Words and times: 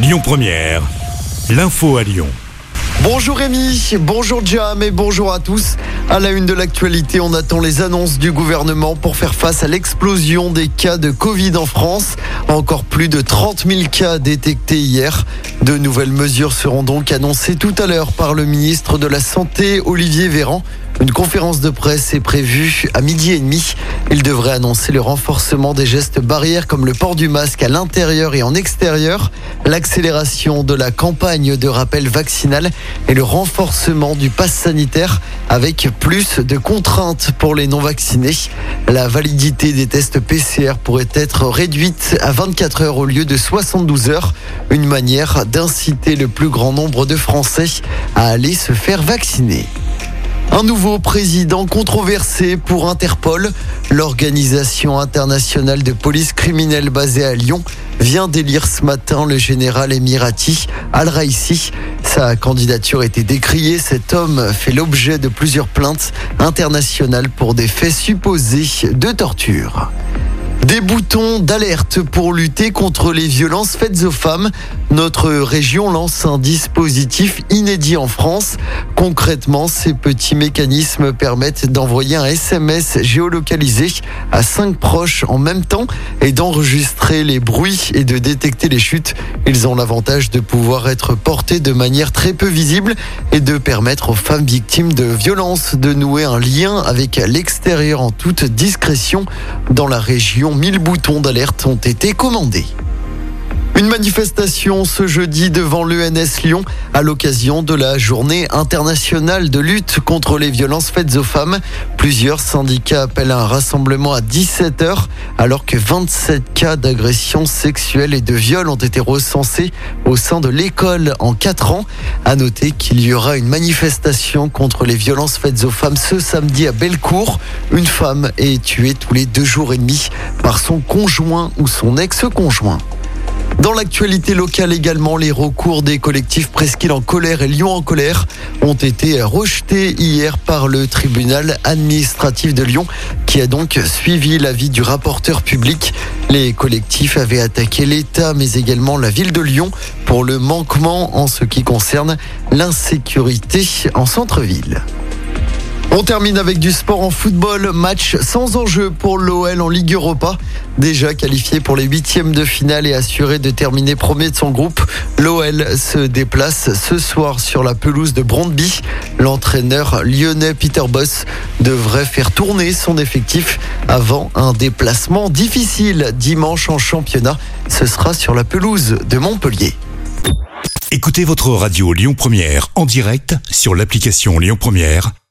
Lyon 0.00 0.20
Première, 0.22 0.82
l'info 1.50 1.96
à 1.96 2.04
Lyon. 2.04 2.28
Bonjour 3.02 3.36
Rémi, 3.36 3.94
bonjour 3.98 4.46
Jam 4.46 4.80
et 4.80 4.92
bonjour 4.92 5.32
à 5.32 5.40
tous. 5.40 5.76
À 6.08 6.20
la 6.20 6.30
une 6.30 6.46
de 6.46 6.52
l'actualité, 6.52 7.20
on 7.20 7.34
attend 7.34 7.58
les 7.58 7.82
annonces 7.82 8.16
du 8.16 8.30
gouvernement 8.30 8.94
pour 8.94 9.16
faire 9.16 9.34
face 9.34 9.64
à 9.64 9.66
l'explosion 9.68 10.52
des 10.52 10.68
cas 10.68 10.98
de 10.98 11.10
Covid 11.10 11.56
en 11.56 11.66
France. 11.66 12.14
Encore 12.46 12.84
plus 12.84 13.08
de 13.08 13.20
30 13.20 13.66
000 13.66 13.88
cas 13.90 14.18
détectés 14.18 14.78
hier. 14.78 15.26
De 15.62 15.76
nouvelles 15.76 16.12
mesures 16.12 16.52
seront 16.52 16.84
donc 16.84 17.10
annoncées 17.10 17.56
tout 17.56 17.74
à 17.78 17.88
l'heure 17.88 18.12
par 18.12 18.34
le 18.34 18.44
ministre 18.44 18.98
de 18.98 19.08
la 19.08 19.18
Santé, 19.18 19.80
Olivier 19.84 20.28
Véran. 20.28 20.62
Une 21.00 21.12
conférence 21.12 21.60
de 21.60 21.70
presse 21.70 22.14
est 22.14 22.20
prévue 22.20 22.88
à 22.94 23.00
midi 23.00 23.32
et 23.32 23.38
demi. 23.38 23.74
Il 24.10 24.22
devrait 24.22 24.52
annoncer 24.52 24.90
le 24.90 25.02
renforcement 25.02 25.74
des 25.74 25.84
gestes 25.84 26.18
barrières 26.18 26.66
comme 26.66 26.86
le 26.86 26.94
port 26.94 27.14
du 27.14 27.28
masque 27.28 27.62
à 27.62 27.68
l'intérieur 27.68 28.34
et 28.34 28.42
en 28.42 28.54
extérieur, 28.54 29.30
l'accélération 29.66 30.64
de 30.64 30.72
la 30.72 30.90
campagne 30.90 31.56
de 31.56 31.68
rappel 31.68 32.08
vaccinal 32.08 32.70
et 33.06 33.12
le 33.12 33.22
renforcement 33.22 34.14
du 34.14 34.30
pass 34.30 34.50
sanitaire 34.50 35.20
avec 35.50 35.88
plus 36.00 36.40
de 36.40 36.56
contraintes 36.56 37.32
pour 37.38 37.54
les 37.54 37.66
non-vaccinés. 37.66 38.36
La 38.88 39.08
validité 39.08 39.74
des 39.74 39.86
tests 39.86 40.20
PCR 40.20 40.78
pourrait 40.82 41.08
être 41.12 41.46
réduite 41.46 42.16
à 42.22 42.32
24 42.32 42.82
heures 42.82 42.96
au 42.96 43.04
lieu 43.04 43.26
de 43.26 43.36
72 43.36 44.08
heures, 44.08 44.32
une 44.70 44.86
manière 44.86 45.44
d'inciter 45.44 46.16
le 46.16 46.28
plus 46.28 46.48
grand 46.48 46.72
nombre 46.72 47.04
de 47.04 47.16
Français 47.16 47.82
à 48.14 48.28
aller 48.28 48.54
se 48.54 48.72
faire 48.72 49.02
vacciner. 49.02 49.66
Un 50.58 50.64
nouveau 50.64 50.98
président 50.98 51.66
controversé 51.66 52.56
pour 52.56 52.88
Interpol. 52.88 53.52
L'organisation 53.92 54.98
internationale 54.98 55.84
de 55.84 55.92
police 55.92 56.32
criminelle 56.32 56.90
basée 56.90 57.24
à 57.24 57.36
Lyon 57.36 57.62
vient 58.00 58.26
d'élire 58.26 58.66
ce 58.66 58.84
matin 58.84 59.24
le 59.24 59.38
général 59.38 59.92
Emirati 59.92 60.66
Al-Raisi. 60.92 61.70
Sa 62.02 62.34
candidature 62.34 63.02
a 63.02 63.04
été 63.04 63.22
décriée. 63.22 63.78
Cet 63.78 64.14
homme 64.14 64.52
fait 64.52 64.72
l'objet 64.72 65.18
de 65.18 65.28
plusieurs 65.28 65.68
plaintes 65.68 66.12
internationales 66.40 67.28
pour 67.28 67.54
des 67.54 67.68
faits 67.68 67.94
supposés 67.94 68.66
de 68.90 69.12
torture. 69.12 69.92
Des 70.66 70.80
boutons 70.80 71.38
d'alerte 71.38 72.02
pour 72.02 72.34
lutter 72.34 72.72
contre 72.72 73.12
les 73.12 73.26
violences 73.26 73.76
faites 73.76 74.02
aux 74.02 74.10
femmes. 74.10 74.50
Notre 74.90 75.30
région 75.30 75.90
lance 75.90 76.26
un 76.26 76.36
dispositif 76.36 77.40
inédit 77.48 77.96
en 77.96 78.08
France. 78.08 78.56
Concrètement, 78.98 79.68
ces 79.68 79.94
petits 79.94 80.34
mécanismes 80.34 81.12
permettent 81.12 81.70
d'envoyer 81.70 82.16
un 82.16 82.24
SMS 82.24 82.98
géolocalisé 83.00 83.86
à 84.32 84.42
cinq 84.42 84.76
proches 84.76 85.24
en 85.28 85.38
même 85.38 85.64
temps 85.64 85.86
et 86.20 86.32
d'enregistrer 86.32 87.22
les 87.22 87.38
bruits 87.38 87.92
et 87.94 88.02
de 88.02 88.18
détecter 88.18 88.68
les 88.68 88.80
chutes. 88.80 89.14
Ils 89.46 89.68
ont 89.68 89.76
l'avantage 89.76 90.30
de 90.30 90.40
pouvoir 90.40 90.88
être 90.88 91.14
portés 91.14 91.60
de 91.60 91.72
manière 91.72 92.10
très 92.10 92.32
peu 92.32 92.48
visible 92.48 92.96
et 93.30 93.38
de 93.38 93.56
permettre 93.56 94.10
aux 94.10 94.16
femmes 94.16 94.44
victimes 94.44 94.92
de 94.92 95.04
violences 95.04 95.76
de 95.76 95.94
nouer 95.94 96.24
un 96.24 96.40
lien 96.40 96.78
avec 96.78 97.22
l'extérieur 97.24 98.00
en 98.00 98.10
toute 98.10 98.42
discrétion 98.42 99.26
dans 99.70 99.86
la 99.86 100.00
région 100.00 100.56
1000 100.56 100.80
boutons 100.80 101.20
d'alerte 101.20 101.66
ont 101.66 101.76
été 101.76 102.14
commandés. 102.14 102.66
Une 103.78 103.86
manifestation 103.86 104.84
ce 104.84 105.06
jeudi 105.06 105.50
devant 105.50 105.84
l'ENS 105.84 106.42
Lyon 106.42 106.64
à 106.94 107.02
l'occasion 107.02 107.62
de 107.62 107.74
la 107.74 107.96
journée 107.96 108.48
internationale 108.50 109.50
de 109.50 109.60
lutte 109.60 110.00
contre 110.00 110.36
les 110.36 110.50
violences 110.50 110.90
faites 110.90 111.14
aux 111.14 111.22
femmes. 111.22 111.60
Plusieurs 111.96 112.40
syndicats 112.40 113.02
appellent 113.02 113.30
à 113.30 113.38
un 113.38 113.46
rassemblement 113.46 114.14
à 114.14 114.20
17h 114.20 115.04
alors 115.38 115.64
que 115.64 115.76
27 115.76 116.54
cas 116.54 116.74
d'agression 116.74 117.46
sexuelle 117.46 118.14
et 118.14 118.20
de 118.20 118.34
viol 118.34 118.68
ont 118.68 118.74
été 118.74 118.98
recensés 118.98 119.72
au 120.06 120.16
sein 120.16 120.40
de 120.40 120.48
l'école 120.48 121.14
en 121.20 121.34
4 121.34 121.70
ans. 121.70 121.84
À 122.24 122.34
noter 122.34 122.72
qu'il 122.72 122.98
y 122.98 123.14
aura 123.14 123.36
une 123.36 123.46
manifestation 123.46 124.48
contre 124.48 124.86
les 124.86 124.96
violences 124.96 125.38
faites 125.38 125.62
aux 125.62 125.70
femmes 125.70 125.96
ce 125.96 126.18
samedi 126.18 126.66
à 126.66 126.72
Bellecour. 126.72 127.38
Une 127.70 127.86
femme 127.86 128.32
est 128.38 128.60
tuée 128.60 128.94
tous 128.94 129.14
les 129.14 129.24
deux 129.24 129.44
jours 129.44 129.72
et 129.72 129.78
demi 129.78 130.08
par 130.42 130.58
son 130.58 130.80
conjoint 130.80 131.52
ou 131.58 131.68
son 131.68 131.96
ex-conjoint. 131.96 132.78
Dans 133.60 133.72
l'actualité 133.72 134.34
locale 134.34 134.72
également, 134.72 135.16
les 135.16 135.32
recours 135.32 135.82
des 135.82 135.98
collectifs 135.98 136.48
Presqu'île 136.48 136.92
en 136.92 137.00
colère 137.00 137.42
et 137.42 137.48
Lyon 137.48 137.70
en 137.70 137.82
colère 137.82 138.26
ont 138.62 138.74
été 138.74 139.20
rejetés 139.20 139.90
hier 140.00 140.38
par 140.38 140.68
le 140.68 140.86
tribunal 140.86 141.58
administratif 141.64 142.54
de 142.54 142.62
Lyon 142.62 142.86
qui 143.26 143.40
a 143.40 143.48
donc 143.48 143.80
suivi 143.84 144.38
l'avis 144.38 144.70
du 144.70 144.82
rapporteur 144.82 145.42
public. 145.42 145.92
Les 146.30 146.52
collectifs 146.52 147.16
avaient 147.16 147.40
attaqué 147.40 147.84
l'État 147.84 148.32
mais 148.32 148.52
également 148.52 148.96
la 148.96 149.10
ville 149.10 149.32
de 149.32 149.40
Lyon 149.40 149.72
pour 150.06 150.24
le 150.24 150.38
manquement 150.38 151.18
en 151.18 151.26
ce 151.26 151.44
qui 151.44 151.64
concerne 151.64 152.16
l'insécurité 152.52 153.66
en 153.94 154.06
centre-ville. 154.06 154.82
On 155.90 156.04
termine 156.04 156.36
avec 156.36 156.58
du 156.58 156.70
sport 156.70 157.00
en 157.00 157.10
football. 157.10 157.72
Match 157.72 158.16
sans 158.20 158.56
enjeu 158.56 158.90
pour 158.90 159.18
l'OL 159.18 159.60
en 159.60 159.68
Ligue 159.68 159.94
Europa. 159.94 160.36
Déjà 160.76 161.14
qualifié 161.14 161.60
pour 161.60 161.76
les 161.76 161.84
huitièmes 161.84 162.34
de 162.34 162.44
finale 162.44 162.86
et 162.86 162.92
assuré 162.92 163.38
de 163.38 163.50
terminer 163.50 163.96
premier 163.96 164.30
de 164.30 164.36
son 164.36 164.50
groupe, 164.50 164.80
l'OL 165.18 165.66
se 165.76 165.98
déplace 165.98 166.70
ce 166.74 166.98
soir 166.98 167.40
sur 167.40 167.64
la 167.64 167.74
pelouse 167.74 168.12
de 168.12 168.22
Brondby. 168.22 168.80
L'entraîneur 169.18 170.02
lyonnais 170.04 170.54
Peter 170.54 170.84
Boss 170.88 171.24
devrait 171.60 172.04
faire 172.04 172.30
tourner 172.30 172.72
son 172.72 172.98
effectif 172.98 173.58
avant 173.88 174.30
un 174.34 174.52
déplacement 174.52 175.30
difficile 175.30 176.12
dimanche 176.16 176.68
en 176.68 176.78
championnat. 176.78 177.38
Ce 177.68 177.86
sera 177.86 178.12
sur 178.14 178.34
la 178.34 178.44
pelouse 178.44 178.98
de 179.08 179.18
Montpellier. 179.18 179.74
Écoutez 180.90 181.24
votre 181.24 181.50
radio 181.50 181.92
Lyon 181.92 182.14
Première 182.14 182.68
en 182.74 182.86
direct 182.86 183.34
sur 183.50 183.74
l'application 183.74 184.38
Lyon 184.38 184.56
Première, 184.58 185.12